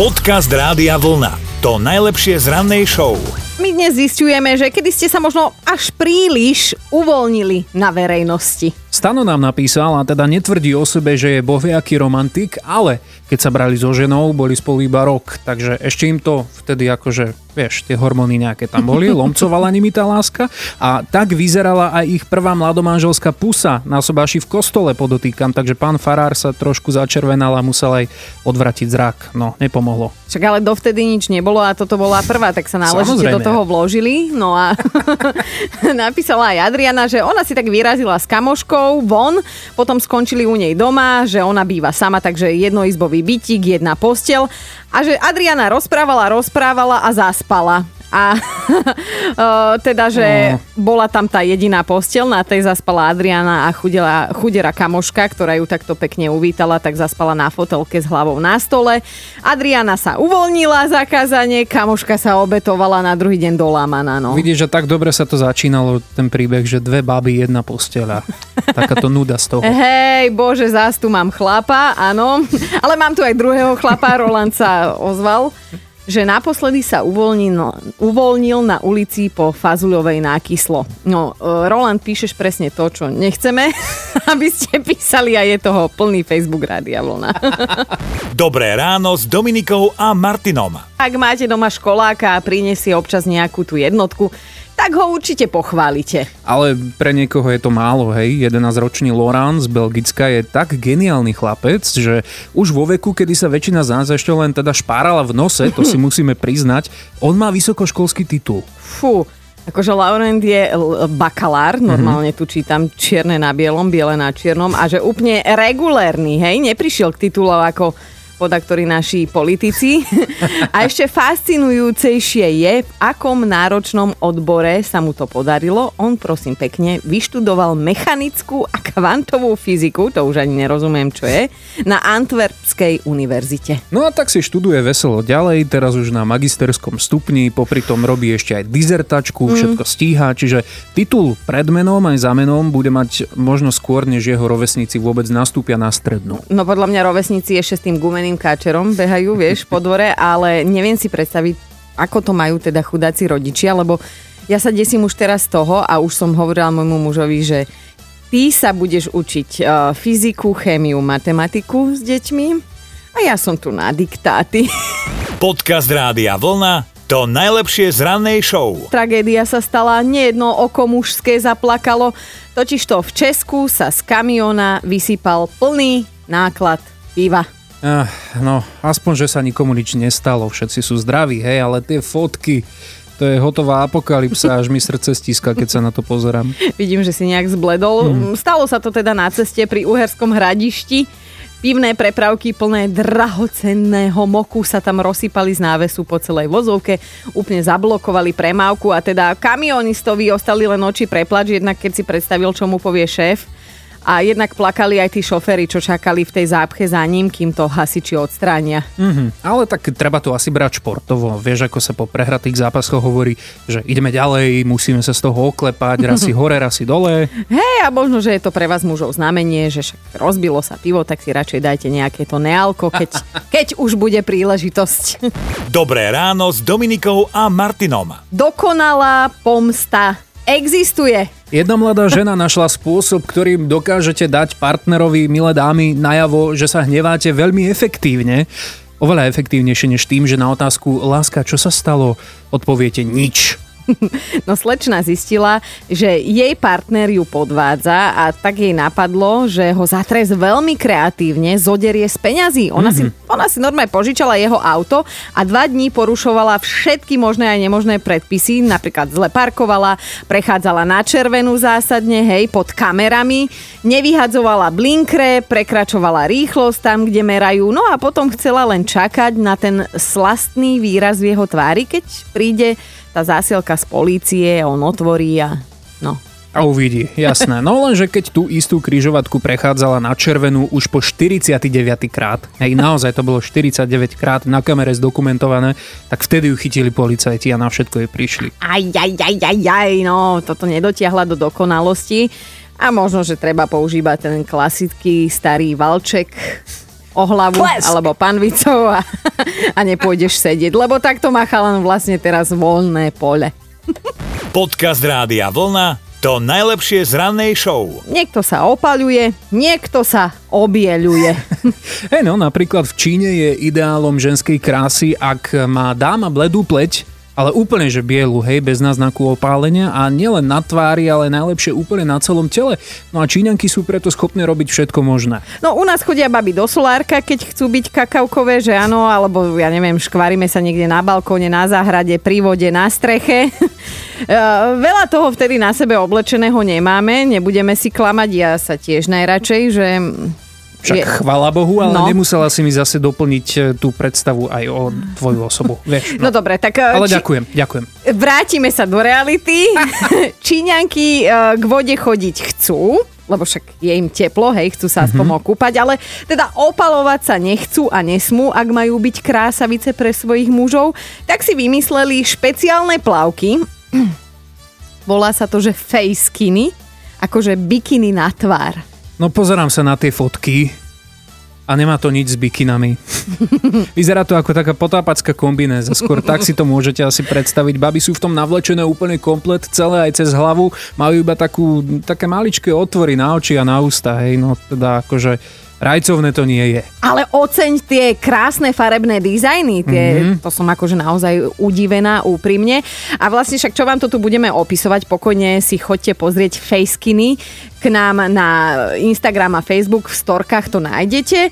Podcast 0.00 0.48
Rádia 0.48 0.96
Vlna. 0.96 1.60
To 1.60 1.76
najlepšie 1.76 2.40
z 2.40 2.48
rannej 2.48 2.88
show. 2.88 3.20
My 3.60 3.68
dnes 3.68 4.00
zistujeme, 4.00 4.56
že 4.56 4.72
kedy 4.72 4.88
ste 4.88 5.12
sa 5.12 5.20
možno 5.20 5.52
až 5.68 5.92
príliš 5.92 6.72
uvoľnili 6.88 7.68
na 7.76 7.92
verejnosti. 7.92 8.72
Stano 8.88 9.28
nám 9.28 9.44
napísal 9.44 10.00
a 10.00 10.08
teda 10.08 10.24
netvrdí 10.24 10.72
o 10.72 10.88
sebe, 10.88 11.20
že 11.20 11.36
je 11.36 11.44
bohviaký 11.44 12.00
romantik, 12.00 12.56
ale 12.64 13.04
keď 13.28 13.38
sa 13.44 13.52
brali 13.52 13.76
so 13.76 13.92
ženou, 13.92 14.32
boli 14.32 14.56
spolu 14.56 14.88
iba 14.88 15.04
rok, 15.04 15.36
takže 15.44 15.76
ešte 15.84 16.08
im 16.08 16.16
to 16.16 16.48
vtedy 16.64 16.88
akože, 16.88 17.49
vieš, 17.54 17.86
tie 17.86 17.98
hormóny 17.98 18.40
nejaké 18.40 18.70
tam 18.70 18.86
boli, 18.86 19.10
lomcovala 19.20 19.70
nimi 19.70 19.90
tá 19.90 20.06
láska 20.06 20.46
a 20.78 21.02
tak 21.02 21.34
vyzerala 21.34 21.92
aj 21.94 22.06
ich 22.06 22.24
prvá 22.26 22.54
mladomanželská 22.54 23.34
pusa 23.34 23.82
na 23.86 23.98
sobáši 24.02 24.42
v 24.42 24.50
kostole 24.50 24.92
podotýkam, 24.94 25.50
takže 25.54 25.74
pán 25.74 25.98
Farár 25.98 26.34
sa 26.34 26.54
trošku 26.54 26.94
začervenal 26.94 27.54
a 27.58 27.62
musel 27.62 28.04
aj 28.04 28.04
odvratiť 28.46 28.86
zrak, 28.88 29.16
no 29.34 29.54
nepomohlo. 29.58 30.12
Však 30.30 30.42
ale 30.46 30.58
dovtedy 30.62 31.02
nič 31.02 31.26
nebolo 31.26 31.58
a 31.58 31.74
toto 31.74 31.98
bola 31.98 32.22
prvá, 32.22 32.54
tak 32.54 32.70
sa 32.70 32.78
náležite 32.78 33.26
do 33.26 33.42
Samozrejme. 33.42 33.46
toho 33.50 33.60
vložili. 33.66 34.30
No 34.30 34.54
a 34.54 34.78
napísala 36.06 36.54
aj 36.54 36.70
Adriana, 36.70 37.10
že 37.10 37.18
ona 37.18 37.42
si 37.42 37.50
tak 37.50 37.66
vyrazila 37.66 38.14
s 38.14 38.30
kamoškou 38.30 39.02
von, 39.02 39.42
potom 39.74 39.98
skončili 39.98 40.46
u 40.46 40.54
nej 40.54 40.78
doma, 40.78 41.26
že 41.26 41.42
ona 41.42 41.66
býva 41.66 41.90
sama, 41.90 42.22
takže 42.22 42.46
jednoizbový 42.46 43.26
bytík, 43.26 43.74
jedna 43.74 43.98
postel 43.98 44.46
a 44.90 45.06
že 45.06 45.14
Adriana 45.18 45.70
rozprávala, 45.70 46.30
rozprávala 46.34 47.06
a 47.06 47.10
zaspala. 47.40 47.88
A 48.10 48.34
teda, 49.86 50.10
že 50.10 50.58
bola 50.74 51.06
tam 51.06 51.30
tá 51.30 51.46
jediná 51.46 51.86
postel, 51.86 52.26
na 52.26 52.42
tej 52.42 52.66
zaspala 52.66 53.06
Adriana 53.06 53.70
a 53.70 53.72
chudela, 53.72 54.34
chudera 54.34 54.74
kamoška, 54.74 55.30
ktorá 55.30 55.54
ju 55.54 55.64
takto 55.64 55.94
pekne 55.94 56.26
uvítala, 56.26 56.82
tak 56.82 56.98
zaspala 56.98 57.38
na 57.38 57.46
fotelke 57.54 58.02
s 58.02 58.10
hlavou 58.10 58.42
na 58.42 58.58
stole. 58.58 58.98
Adriana 59.46 59.94
sa 59.94 60.18
uvoľnila 60.18 60.90
zakázanie, 60.90 61.62
kamoška 61.70 62.18
sa 62.18 62.42
obetovala 62.42 62.98
na 62.98 63.14
druhý 63.14 63.38
deň 63.38 63.54
dolámaná. 63.54 64.18
No. 64.18 64.34
Vidíš, 64.34 64.66
že 64.66 64.68
tak 64.68 64.90
dobre 64.90 65.14
sa 65.14 65.22
to 65.22 65.38
začínalo, 65.38 66.02
ten 66.18 66.26
príbeh, 66.26 66.66
že 66.66 66.82
dve 66.82 67.06
baby, 67.06 67.46
jedna 67.46 67.62
posteľa. 67.62 68.26
Takáto 68.74 69.06
nuda 69.06 69.38
z 69.38 69.54
toho. 69.54 69.62
Hej, 69.62 70.34
bože, 70.34 70.66
zás 70.66 70.98
tu 70.98 71.06
mám 71.06 71.30
chlapa, 71.30 71.94
áno. 71.94 72.42
Ale 72.82 72.98
mám 72.98 73.14
tu 73.14 73.22
aj 73.22 73.38
druhého 73.38 73.78
chlapa, 73.78 74.18
Roland 74.18 74.50
sa 74.50 74.98
ozval 74.98 75.54
že 76.10 76.26
naposledy 76.26 76.82
sa 76.82 77.06
uvoľnil, 77.06 77.54
uvoľnil 78.02 78.58
na 78.66 78.76
ulici 78.82 79.30
po 79.30 79.54
fazuľovej 79.54 80.18
nákyslo. 80.18 80.82
No, 81.06 81.38
e, 81.38 81.70
Roland, 81.70 82.02
píšeš 82.02 82.34
presne 82.34 82.74
to, 82.74 82.90
čo 82.90 83.06
nechceme, 83.06 83.70
aby 84.34 84.46
ste 84.50 84.82
písali 84.82 85.38
a 85.38 85.46
je 85.46 85.62
toho 85.62 85.86
plný 85.86 86.26
Facebook 86.26 86.66
Rádia 86.66 87.06
Vlna. 87.06 87.30
Dobré 88.34 88.74
ráno 88.74 89.14
s 89.14 89.22
Dominikou 89.30 89.94
a 89.94 90.10
Martinom. 90.10 90.74
Ak 90.98 91.12
máte 91.14 91.46
doma 91.46 91.70
školáka 91.70 92.34
a 92.34 92.42
prinesie 92.42 92.92
občas 92.92 93.24
nejakú 93.24 93.62
tú 93.62 93.78
jednotku, 93.78 94.34
tak 94.80 94.96
ho 94.96 95.12
určite 95.12 95.44
pochválite. 95.44 96.24
Ale 96.40 96.72
pre 96.96 97.12
niekoho 97.12 97.44
je 97.52 97.60
to 97.60 97.68
málo, 97.68 98.16
hej. 98.16 98.48
11-ročný 98.48 99.12
Laurent 99.12 99.60
z 99.60 99.68
Belgicka 99.68 100.32
je 100.32 100.40
tak 100.40 100.72
geniálny 100.80 101.36
chlapec, 101.36 101.84
že 101.84 102.24
už 102.56 102.72
vo 102.72 102.88
veku, 102.88 103.12
kedy 103.12 103.36
sa 103.36 103.52
väčšina 103.52 103.84
z 103.84 103.92
nás 103.92 104.08
ešte 104.08 104.32
len 104.32 104.56
teda 104.56 104.72
špárala 104.72 105.20
v 105.20 105.36
nose, 105.36 105.68
to 105.76 105.84
si 105.84 106.00
musíme 106.08 106.32
priznať, 106.32 106.88
on 107.20 107.36
má 107.36 107.52
vysokoškolský 107.52 108.24
titul. 108.24 108.64
Fú, 108.80 109.28
akože 109.68 109.92
Laurent 109.92 110.40
je 110.40 110.72
bakalár, 111.12 111.76
normálne 111.76 112.32
tu 112.32 112.48
čítam 112.48 112.88
čierne 112.88 113.36
na 113.36 113.52
bielom, 113.52 113.92
biele 113.92 114.16
na 114.16 114.32
čiernom 114.32 114.72
a 114.72 114.88
že 114.88 115.04
úplne 115.04 115.44
regulérny, 115.44 116.40
hej, 116.40 116.56
neprišiel 116.56 117.12
k 117.12 117.28
titulov 117.28 117.68
ako 117.68 117.92
podaktori 118.40 118.88
naši 118.88 119.28
politici. 119.28 120.00
A 120.74 120.88
ešte 120.88 121.04
fascinujúcejšie 121.04 122.46
je, 122.64 122.74
v 122.80 122.90
akom 122.96 123.44
náročnom 123.44 124.16
odbore 124.24 124.80
sa 124.80 125.04
mu 125.04 125.12
to 125.12 125.28
podarilo. 125.28 125.92
On, 126.00 126.16
prosím 126.16 126.56
pekne, 126.56 127.04
vyštudoval 127.04 127.76
mechanickú 127.76 128.64
a 128.64 128.80
kvantovú 128.80 129.52
fyziku, 129.52 130.08
to 130.08 130.24
už 130.24 130.40
ani 130.40 130.64
nerozumiem, 130.64 131.12
čo 131.12 131.28
je, 131.28 131.52
na 131.84 132.00
Antwerpskej 132.00 133.04
univerzite. 133.04 133.84
No 133.92 134.08
a 134.08 134.14
tak 134.14 134.32
si 134.32 134.40
študuje 134.40 134.80
veselo 134.80 135.20
ďalej, 135.20 135.68
teraz 135.68 135.92
už 135.98 136.14
na 136.14 136.24
magisterskom 136.24 136.96
stupni, 136.96 137.52
popri 137.52 137.84
tom 137.84 138.06
robí 138.08 138.32
ešte 138.32 138.56
aj 138.56 138.64
dizertačku, 138.70 139.42
všetko 139.52 139.82
stíha, 139.84 140.32
čiže 140.32 140.62
titul 140.94 141.34
pred 141.44 141.66
menom 141.66 142.00
aj 142.06 142.22
za 142.22 142.32
menom 142.32 142.70
bude 142.70 142.94
mať 142.94 143.34
možno 143.34 143.74
skôr, 143.74 144.06
než 144.06 144.30
jeho 144.30 144.46
rovesníci 144.46 145.02
vôbec 145.02 145.26
nastúpia 145.26 145.74
na 145.74 145.90
strednú. 145.90 146.38
No 146.46 146.62
podľa 146.62 146.86
mňa 146.86 147.00
rovesníci 147.02 147.58
ešte 147.58 147.74
s 147.74 147.84
tým 147.88 147.98
gumeným 147.98 148.29
káčerom 148.36 148.92
behajú, 148.94 149.38
vieš, 149.38 149.64
po 149.64 149.78
dvore, 149.78 150.12
ale 150.14 150.66
neviem 150.66 150.98
si 150.98 151.06
predstaviť, 151.06 151.54
ako 151.96 152.18
to 152.20 152.32
majú 152.34 152.58
teda 152.58 152.82
chudáci 152.82 153.30
rodičia, 153.30 153.74
lebo 153.74 153.96
ja 154.50 154.58
sa 154.58 154.74
desím 154.74 155.06
už 155.06 155.14
teraz 155.14 155.46
toho 155.46 155.86
a 155.86 156.02
už 156.02 156.10
som 156.10 156.34
hovorila 156.34 156.74
môjmu 156.74 156.98
mužovi, 157.06 157.38
že 157.40 157.58
ty 158.34 158.50
sa 158.50 158.74
budeš 158.74 159.10
učiť 159.14 159.50
uh, 159.62 159.94
fyziku, 159.94 160.50
chémiu, 160.54 160.98
matematiku 160.98 161.94
s 161.94 162.02
deťmi 162.02 162.46
a 163.14 163.18
ja 163.26 163.34
som 163.38 163.58
tu 163.58 163.70
na 163.74 163.90
diktáty. 163.94 164.70
Podcast 165.42 165.90
Rádia 165.90 166.34
Vlna. 166.38 166.86
To 167.10 167.26
najlepšie 167.26 167.90
z 167.90 168.06
rannej 168.06 168.38
show. 168.38 168.86
Tragédia 168.86 169.42
sa 169.42 169.58
stala, 169.58 169.98
nejedno 169.98 170.46
oko 170.46 170.86
mužské 170.86 171.34
zaplakalo, 171.42 172.14
totižto 172.54 173.02
v 173.02 173.10
Česku 173.10 173.66
sa 173.66 173.90
z 173.90 173.98
kamiona 174.06 174.78
vysypal 174.86 175.50
plný 175.58 176.06
náklad 176.30 176.78
piva. 177.18 177.59
Ach, 177.80 178.12
no, 178.36 178.60
aspoň, 178.84 179.24
že 179.24 179.26
sa 179.32 179.40
nikomu 179.40 179.72
nič 179.72 179.96
nestalo, 179.96 180.44
všetci 180.52 180.84
sú 180.84 181.00
zdraví, 181.00 181.40
hej, 181.40 181.64
ale 181.64 181.80
tie 181.80 182.04
fotky, 182.04 182.60
to 183.16 183.24
je 183.24 183.36
hotová 183.40 183.84
apokalypsa, 183.88 184.60
až 184.60 184.72
mi 184.72 184.80
srdce 184.80 185.16
stíska, 185.16 185.56
keď 185.56 185.68
sa 185.68 185.80
na 185.80 185.88
to 185.92 186.04
pozerám. 186.04 186.52
Vidím, 186.80 187.00
že 187.00 187.12
si 187.12 187.28
nejak 187.28 187.52
zbledol. 187.52 188.12
Mm. 188.12 188.32
Stalo 188.36 188.64
sa 188.68 188.80
to 188.80 188.88
teda 188.88 189.16
na 189.16 189.28
ceste 189.28 189.64
pri 189.64 189.88
Uherskom 189.88 190.32
hradišti. 190.32 191.04
Pivné 191.60 191.92
prepravky 191.92 192.56
plné 192.56 192.88
drahocenného 192.88 194.24
moku 194.24 194.64
sa 194.64 194.80
tam 194.80 195.04
rozsypali 195.04 195.52
z 195.52 195.60
návesu 195.60 196.08
po 196.08 196.16
celej 196.16 196.48
vozovke, 196.48 196.96
úplne 197.36 197.60
zablokovali 197.60 198.32
premávku 198.32 198.88
a 198.88 199.04
teda 199.04 199.36
kamionistovi 199.36 200.32
ostali 200.32 200.64
len 200.64 200.80
oči 200.80 201.04
preplač, 201.04 201.60
jednak 201.60 201.76
keď 201.76 201.92
si 201.92 202.00
predstavil, 202.00 202.48
čo 202.56 202.64
mu 202.64 202.80
povie 202.80 203.04
šéf. 203.04 203.44
A 204.00 204.24
jednak 204.24 204.56
plakali 204.56 204.96
aj 204.96 205.12
tí 205.12 205.20
šoféry, 205.20 205.68
čo 205.68 205.76
čakali 205.76 206.24
v 206.24 206.32
tej 206.32 206.56
zápche 206.56 206.88
za 206.88 207.04
ním, 207.04 207.28
kým 207.28 207.52
to 207.52 207.68
hasiči 207.68 208.16
odstránia. 208.16 208.80
Mhm, 208.96 209.44
ale 209.44 209.68
tak 209.68 209.92
treba 209.92 210.18
to 210.24 210.32
asi 210.32 210.48
brať 210.48 210.80
športovo. 210.80 211.36
Vieš, 211.36 211.68
ako 211.68 211.78
sa 211.78 211.92
po 211.92 212.08
prehratých 212.08 212.64
zápasoch 212.64 213.00
hovorí, 213.02 213.36
že 213.68 213.84
ideme 213.84 214.08
ďalej, 214.08 214.64
musíme 214.64 215.04
sa 215.04 215.12
z 215.12 215.20
toho 215.20 215.52
oklepať, 215.52 215.98
raz 216.08 216.24
si 216.24 216.32
hore, 216.38 216.56
raz 216.56 216.80
si 216.80 216.88
dole. 216.88 217.28
Hej, 217.52 217.78
a 217.84 217.92
možno, 217.92 218.24
že 218.24 218.32
je 218.32 218.40
to 218.40 218.48
pre 218.48 218.64
vás 218.64 218.80
mužov 218.80 219.12
znamenie, 219.12 219.68
že 219.68 219.84
však 219.84 220.16
rozbilo 220.16 220.64
sa 220.64 220.80
pivo, 220.80 221.04
tak 221.04 221.20
si 221.20 221.36
radšej 221.36 221.60
dajte 221.60 221.88
nejaké 221.92 222.24
to 222.24 222.40
nealko, 222.40 222.88
keď, 222.88 223.10
keď 223.54 223.66
už 223.76 224.00
bude 224.00 224.20
príležitosť. 224.24 225.28
Dobré 225.68 226.08
ráno 226.08 226.48
s 226.48 226.64
Dominikou 226.64 227.28
a 227.36 227.52
Martinom. 227.52 228.16
Dokonalá 228.32 229.28
pomsta 229.44 230.29
existuje. 230.56 231.30
Jedna 231.54 231.78
mladá 231.78 232.10
žena 232.10 232.34
našla 232.34 232.66
spôsob, 232.70 233.22
ktorým 233.26 233.70
dokážete 233.70 234.26
dať 234.26 234.58
partnerovi, 234.58 235.30
milé 235.30 235.54
dámy, 235.54 235.94
najavo, 235.94 236.54
že 236.58 236.66
sa 236.66 236.82
hneváte 236.82 237.30
veľmi 237.30 237.70
efektívne. 237.70 238.50
Oveľa 239.00 239.32
efektívnejšie 239.32 239.96
než 239.96 240.04
tým, 240.04 240.28
že 240.28 240.36
na 240.36 240.52
otázku 240.52 241.00
láska, 241.00 241.46
čo 241.46 241.56
sa 241.56 241.72
stalo, 241.72 242.20
odpoviete 242.52 243.00
nič. 243.00 243.56
No 244.48 244.56
slečna 244.56 245.04
zistila, 245.04 245.60
že 245.86 246.18
jej 246.18 246.54
partner 246.56 247.10
ju 247.12 247.22
podvádza 247.28 248.14
a 248.16 248.24
tak 248.34 248.58
jej 248.58 248.74
napadlo, 248.74 249.46
že 249.46 249.70
ho 249.70 249.84
zatres 249.86 250.32
veľmi 250.32 250.74
kreatívne 250.74 251.54
zoderie 251.60 252.06
z 252.08 252.16
peňazí. 252.18 252.66
Ona, 252.72 252.90
mm-hmm. 252.90 253.14
si, 253.14 253.30
ona 253.30 253.46
si 253.46 253.58
normálne 253.62 253.92
požičala 253.92 254.40
jeho 254.40 254.58
auto 254.58 255.04
a 255.36 255.40
dva 255.44 255.68
dní 255.68 255.92
porušovala 255.92 256.58
všetky 256.58 257.20
možné 257.20 257.46
a 257.46 257.60
nemožné 257.60 258.00
predpisy, 258.02 258.64
napríklad 258.64 259.12
zle 259.12 259.28
parkovala, 259.28 260.00
prechádzala 260.26 260.82
na 260.88 261.04
červenú 261.04 261.54
zásadne, 261.60 262.24
hej, 262.26 262.50
pod 262.50 262.72
kamerami, 262.72 263.46
nevyhadzovala 263.86 264.72
blinkre, 264.72 265.44
prekračovala 265.44 266.26
rýchlosť 266.26 266.78
tam, 266.80 266.98
kde 267.06 267.22
merajú, 267.22 267.70
no 267.70 267.84
a 267.90 268.00
potom 268.00 268.32
chcela 268.32 268.66
len 268.66 268.82
čakať 268.82 269.36
na 269.36 269.54
ten 269.54 269.84
slastný 269.94 270.80
výraz 270.80 271.20
v 271.20 271.36
jeho 271.36 271.44
tvári, 271.46 271.86
keď 271.86 272.04
príde 272.32 272.68
tá 273.10 273.26
zásielka 273.26 273.74
z 273.74 273.84
polície, 273.86 274.48
on 274.62 274.80
otvorí 274.82 275.42
a 275.42 275.58
no. 276.00 276.18
A 276.50 276.66
uvidí, 276.66 277.06
jasné. 277.14 277.62
No 277.62 277.86
lenže 277.86 278.10
keď 278.10 278.34
tú 278.34 278.50
istú 278.50 278.82
kryžovatku 278.82 279.38
prechádzala 279.38 280.02
na 280.02 280.10
červenú 280.18 280.66
už 280.74 280.90
po 280.90 280.98
49 280.98 281.62
krát, 282.10 282.42
hej, 282.58 282.74
naozaj 282.74 283.14
to 283.14 283.22
bolo 283.22 283.38
49 283.38 283.86
krát 284.18 284.42
na 284.50 284.58
kamere 284.58 284.90
zdokumentované, 284.90 285.78
tak 286.10 286.26
vtedy 286.26 286.50
ju 286.50 286.58
chytili 286.58 286.90
policajti 286.90 287.54
a 287.54 287.60
na 287.60 287.70
všetko 287.70 288.02
jej 288.02 288.10
prišli. 288.10 288.48
Aj, 288.58 288.82
aj, 288.82 289.12
aj, 289.14 289.36
aj, 289.46 289.58
aj, 289.62 289.92
no, 290.02 290.42
toto 290.42 290.66
nedotiahla 290.66 291.22
do 291.22 291.38
dokonalosti. 291.38 292.26
A 292.80 292.88
možno, 292.88 293.20
že 293.20 293.36
treba 293.36 293.68
používať 293.68 294.18
ten 294.24 294.40
klasický 294.40 295.28
starý 295.28 295.76
valček. 295.76 296.32
O 297.20 297.28
hlavu 297.28 297.60
Plesk. 297.60 297.86
alebo 297.92 298.16
panvicou 298.16 298.88
a, 298.88 299.04
a 299.78 299.80
nepôjdeš 299.84 300.40
sedieť, 300.40 300.72
lebo 300.72 300.96
takto 300.96 301.28
má 301.28 301.44
chalan 301.44 301.84
vlastne 301.84 302.16
teraz 302.16 302.48
voľné 302.50 303.12
pole. 303.12 303.52
Podcast 304.50 305.04
Rádia 305.04 305.52
Vlna 305.52 306.10
to 306.20 306.36
najlepšie 306.36 307.00
z 307.00 307.16
rannej 307.16 307.56
show. 307.56 307.88
Niekto 308.04 308.44
sa 308.44 308.68
opaľuje, 308.68 309.32
niekto 309.48 310.04
sa 310.04 310.36
obieľuje. 310.52 311.32
Hej 312.12 312.22
no, 312.28 312.36
napríklad 312.36 312.84
v 312.84 312.92
Číne 312.92 313.28
je 313.32 313.50
ideálom 313.64 314.20
ženskej 314.20 314.60
krásy, 314.60 315.16
ak 315.16 315.56
má 315.64 315.96
dáma 315.96 316.28
bledú 316.28 316.60
pleť, 316.60 317.08
ale 317.38 317.54
úplne, 317.54 317.86
že 317.86 318.02
bielu, 318.04 318.42
hej, 318.42 318.60
bez 318.60 318.82
náznaku 318.82 319.32
opálenia 319.32 319.94
a 319.94 320.10
nielen 320.10 320.44
na 320.44 320.60
tvári, 320.60 321.06
ale 321.06 321.32
najlepšie 321.32 321.72
úplne 321.72 322.04
na 322.04 322.18
celom 322.18 322.50
tele. 322.50 322.76
No 323.14 323.22
a 323.22 323.28
Číňanky 323.30 323.70
sú 323.70 323.86
preto 323.86 324.10
schopné 324.10 324.42
robiť 324.44 324.68
všetko 324.68 325.00
možné. 325.00 325.40
No 325.62 325.78
u 325.78 325.84
nás 325.86 326.02
chodia 326.02 326.28
baby 326.28 326.52
do 326.52 326.66
solárka, 326.66 327.22
keď 327.22 327.54
chcú 327.54 327.70
byť 327.70 327.94
kakavkové, 327.94 328.60
že 328.60 328.74
áno, 328.74 329.06
alebo 329.06 329.56
ja 329.56 329.70
neviem, 329.70 329.96
škvaríme 329.96 330.44
sa 330.50 330.58
niekde 330.60 330.90
na 330.90 331.00
balkóne, 331.00 331.46
na 331.46 331.64
záhrade, 331.70 332.18
pri 332.18 332.42
vode, 332.42 332.68
na 332.68 332.86
streche. 332.90 333.48
E, 334.20 334.36
Veľa 334.76 335.08
toho 335.08 335.32
vtedy 335.32 335.56
na 335.56 335.72
sebe 335.72 335.96
oblečeného 335.96 336.60
nemáme, 336.60 337.24
nebudeme 337.24 337.72
si 337.72 337.88
klamať, 337.88 338.30
ja 338.36 338.52
sa 338.60 338.76
tiež 338.76 339.08
najradšej, 339.08 339.62
že 339.72 339.86
Však 340.80 340.96
Je- 340.96 341.06
chvala 341.14 341.48
Bohu, 341.48 341.78
ale 341.78 341.92
No. 341.92 342.04
nemusela 342.04 342.46
si 342.46 342.60
mi 342.60 342.68
zase 342.68 342.96
doplniť 342.96 343.46
e, 343.50 343.60
tú 343.74 343.90
predstavu 343.90 344.48
aj 344.48 344.64
o 344.66 344.82
tvoju 345.14 345.40
osobu. 345.42 345.76
Vieš, 345.86 346.16
No 346.16 346.28
dobre, 346.28 346.56
tak... 346.56 346.74
e, 346.74 346.84
ale 346.86 347.04
či- 347.04 347.16
ďakujem, 347.16 347.44
ďakujem. 347.50 347.84
Vrátime 348.12 348.68
sa 348.68 348.84
do 348.84 348.96
reality. 348.96 349.68
Číňanky 350.40 351.06
e, 351.20 351.24
k 351.54 351.64
vode 351.64 351.92
chodiť 351.92 352.36
chcú, 352.46 352.96
lebo 353.26 353.44
však 353.44 353.78
je 353.78 353.92
im 353.92 354.08
teplo, 354.08 354.50
hej, 354.50 354.74
chcú 354.74 354.86
sa 354.86 355.04
aspoň 355.04 355.38
okúpať, 355.38 355.78
ale 355.78 355.94
teda 356.24 356.50
opalovať 356.52 357.20
sa 357.22 357.36
nechcú 357.36 357.86
a 357.86 358.00
nesmú, 358.00 358.50
ak 358.50 358.66
majú 358.66 358.98
byť 358.98 359.16
krásavice 359.20 359.92
pre 359.92 360.10
svojich 360.10 360.48
mužov, 360.48 360.98
tak 361.24 361.40
si 361.40 361.54
vymysleli 361.54 362.20
špeciálne 362.20 362.98
plavky. 362.98 363.62
Volá 365.04 365.30
sa 365.30 365.44
to, 365.44 365.58
že 365.58 365.70
face 365.70 366.26
skinny, 366.26 366.74
akože 367.20 367.54
bikiny 367.54 368.10
na 368.10 368.30
tvár. 368.30 368.82
No 369.20 369.28
pozerám 369.28 369.68
sa 369.68 369.84
na 369.84 370.00
tie 370.00 370.08
fotky 370.08 370.72
a 371.68 371.76
nemá 371.76 372.00
to 372.00 372.08
nič 372.08 372.32
s 372.32 372.40
bikinami. 372.40 372.96
Vyzerá 373.98 374.24
to 374.24 374.32
ako 374.32 374.56
taká 374.56 374.72
potápacká 374.72 375.36
kombinéza, 375.36 375.92
skôr 375.92 376.24
tak 376.24 376.40
si 376.40 376.56
to 376.56 376.64
môžete 376.64 377.04
asi 377.04 377.20
predstaviť. 377.20 377.76
Baby 377.76 378.00
sú 378.00 378.16
v 378.16 378.22
tom 378.24 378.32
navlečené 378.32 378.80
úplne 378.80 379.20
komplet, 379.20 379.60
celé 379.68 380.08
aj 380.08 380.24
cez 380.24 380.32
hlavu, 380.32 380.72
majú 380.96 381.20
iba 381.20 381.36
takú, 381.36 381.84
také 382.00 382.24
maličké 382.24 382.72
otvory 382.72 383.12
na 383.12 383.36
oči 383.36 383.60
a 383.60 383.62
na 383.62 383.76
ústa, 383.84 384.24
hej, 384.24 384.40
no 384.40 384.56
teda 384.72 385.04
akože 385.04 385.36
rajcovné 385.80 386.30
to 386.36 386.44
nie 386.44 386.78
je. 386.78 386.80
Ale 387.00 387.24
oceň 387.32 387.80
tie 387.80 388.06
krásne 388.14 388.76
farebné 388.76 389.18
dizajny, 389.18 389.82
tie, 389.82 390.04
mm-hmm. 390.20 390.44
to 390.44 390.52
som 390.52 390.68
akože 390.68 390.94
naozaj 390.94 391.56
udivená 391.56 392.22
úprimne. 392.22 392.84
A 393.16 393.32
vlastne 393.32 393.56
však 393.56 393.72
čo 393.72 393.88
vám 393.88 393.96
to 393.96 394.12
tu 394.12 394.20
budeme 394.20 394.52
opisovať, 394.52 395.08
pokojne 395.08 395.64
si 395.64 395.80
chodte 395.80 396.12
pozrieť 396.12 396.60
facekiny 396.60 397.40
k 397.80 397.88
nám 397.88 398.28
na 398.28 398.48
Instagram 399.00 399.56
a 399.56 399.64
Facebook, 399.64 400.12
v 400.12 400.20
storkách 400.20 400.68
to 400.68 400.84
nájdete. 400.84 401.48
E, 401.48 401.50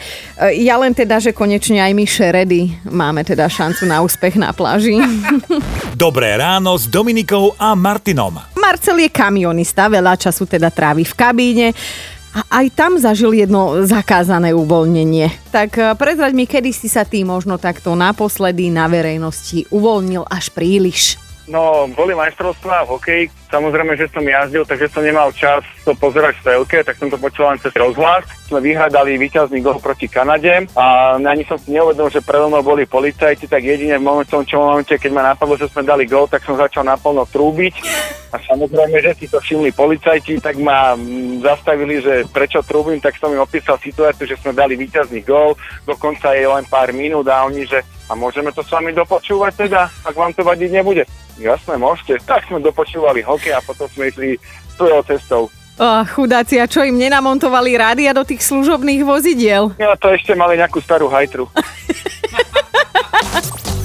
Ja 0.60 0.76
len 0.76 0.92
teda, 0.92 1.16
že 1.16 1.32
konečne 1.32 1.80
aj 1.80 1.92
my 1.96 2.04
šeredy 2.04 2.60
máme 2.84 3.24
teda 3.24 3.48
šancu 3.48 3.88
na 3.88 4.04
úspech 4.04 4.36
na 4.36 4.52
pláži. 4.52 5.00
Dobré 5.96 6.36
ráno 6.36 6.76
s 6.76 6.84
Dominikou 6.84 7.56
a 7.56 7.72
Martinom. 7.72 8.36
Marcel 8.60 9.00
je 9.00 9.08
kamionista, 9.08 9.88
veľa 9.88 10.20
času 10.20 10.44
teda 10.44 10.68
trávi 10.68 11.08
v 11.08 11.14
kabíne 11.16 11.66
aj 12.46 12.66
tam 12.74 12.96
zažil 13.02 13.34
jedno 13.34 13.82
zakázané 13.82 14.54
uvoľnenie. 14.54 15.50
Tak 15.50 15.70
eh, 15.78 15.94
prezraď 15.98 16.32
mi, 16.34 16.44
kedy 16.46 16.70
si 16.70 16.86
sa 16.86 17.02
ty 17.02 17.26
možno 17.26 17.58
takto 17.58 17.98
naposledy 17.98 18.70
na 18.70 18.86
verejnosti 18.86 19.66
uvoľnil 19.74 20.26
až 20.28 20.54
príliš. 20.54 21.27
No, 21.48 21.88
boli 21.96 22.12
majstrovstvá 22.12 22.84
v 22.84 22.92
hokeji. 22.92 23.24
Samozrejme, 23.48 23.96
že 23.96 24.12
som 24.12 24.20
jazdil, 24.20 24.68
takže 24.68 24.92
som 24.92 25.00
nemal 25.00 25.32
čas 25.32 25.64
to 25.80 25.96
pozerať 25.96 26.36
v 26.36 26.44
telke, 26.44 26.78
tak 26.84 27.00
som 27.00 27.08
to 27.08 27.16
počul 27.16 27.48
len 27.48 27.56
cez 27.56 27.72
rozhlas. 27.72 28.28
Sme 28.44 28.60
vyhľadali 28.60 29.16
víťazný 29.16 29.64
gol 29.64 29.80
proti 29.80 30.12
Kanade 30.12 30.68
a 30.76 31.16
ani 31.16 31.48
som 31.48 31.56
si 31.56 31.72
neuvedomil, 31.72 32.12
že 32.12 32.20
predo 32.20 32.52
mnou 32.52 32.60
boli 32.60 32.84
policajti, 32.84 33.48
tak 33.48 33.64
jedine 33.64 33.96
v 33.96 34.04
momente, 34.04 34.36
čo 34.44 34.60
momente, 34.60 34.92
keď 35.00 35.10
ma 35.16 35.32
napadlo, 35.32 35.56
že 35.56 35.72
sme 35.72 35.88
dali 35.88 36.04
gol, 36.04 36.28
tak 36.28 36.44
som 36.44 36.60
začal 36.60 36.84
naplno 36.84 37.24
trúbiť. 37.24 37.74
A 38.28 38.36
samozrejme, 38.44 39.00
že 39.00 39.16
si 39.16 39.24
to 39.24 39.40
všimli 39.40 39.72
policajti, 39.72 40.36
tak 40.44 40.60
ma 40.60 40.92
mm, 40.92 41.40
zastavili, 41.40 42.04
že 42.04 42.28
prečo 42.28 42.60
trúbim, 42.60 43.00
tak 43.00 43.16
som 43.16 43.32
im 43.32 43.40
opísal 43.40 43.80
situáciu, 43.80 44.28
že 44.28 44.36
sme 44.36 44.52
dali 44.52 44.76
víťazný 44.76 45.24
gol, 45.24 45.56
dokonca 45.88 46.36
je 46.36 46.44
len 46.44 46.68
pár 46.68 46.92
minút 46.92 47.24
a 47.32 47.48
oni, 47.48 47.64
že 47.64 47.80
a 48.08 48.16
môžeme 48.16 48.48
to 48.56 48.64
s 48.64 48.72
vami 48.72 48.96
dopočúvať 48.96 49.68
teda, 49.68 49.92
ak 50.04 50.16
vám 50.16 50.32
to 50.32 50.40
vadiť 50.40 50.70
nebude. 50.72 51.04
Jasné, 51.38 51.74
môžete. 51.78 52.18
Tak 52.26 52.50
sme 52.50 52.58
dopočúvali 52.58 53.22
hokej 53.22 53.54
a 53.54 53.62
potom 53.62 53.86
sme 53.90 54.10
išli 54.10 54.36
svojou 54.74 55.00
cestou. 55.06 55.42
Oh, 55.78 56.02
chudáci, 56.02 56.58
a 56.58 56.66
čo 56.66 56.82
im 56.82 56.98
nenamontovali 56.98 57.78
rádia 57.78 58.10
do 58.10 58.26
tých 58.26 58.42
služobných 58.42 59.06
vozidiel? 59.06 59.70
Ja 59.78 59.94
to 59.94 60.10
ešte 60.10 60.34
mali 60.34 60.58
nejakú 60.58 60.82
starú 60.82 61.06
hajtru. 61.06 61.46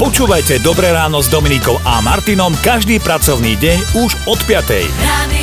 Počúvajte 0.02 0.58
Dobré 0.66 0.90
ráno 0.90 1.22
s 1.22 1.30
Dominikou 1.30 1.78
a 1.86 2.02
Martinom 2.02 2.58
každý 2.66 2.98
pracovný 2.98 3.54
deň 3.62 3.78
už 4.04 4.12
od 4.26 4.40
5. 4.42 4.90
Radio 5.06 5.43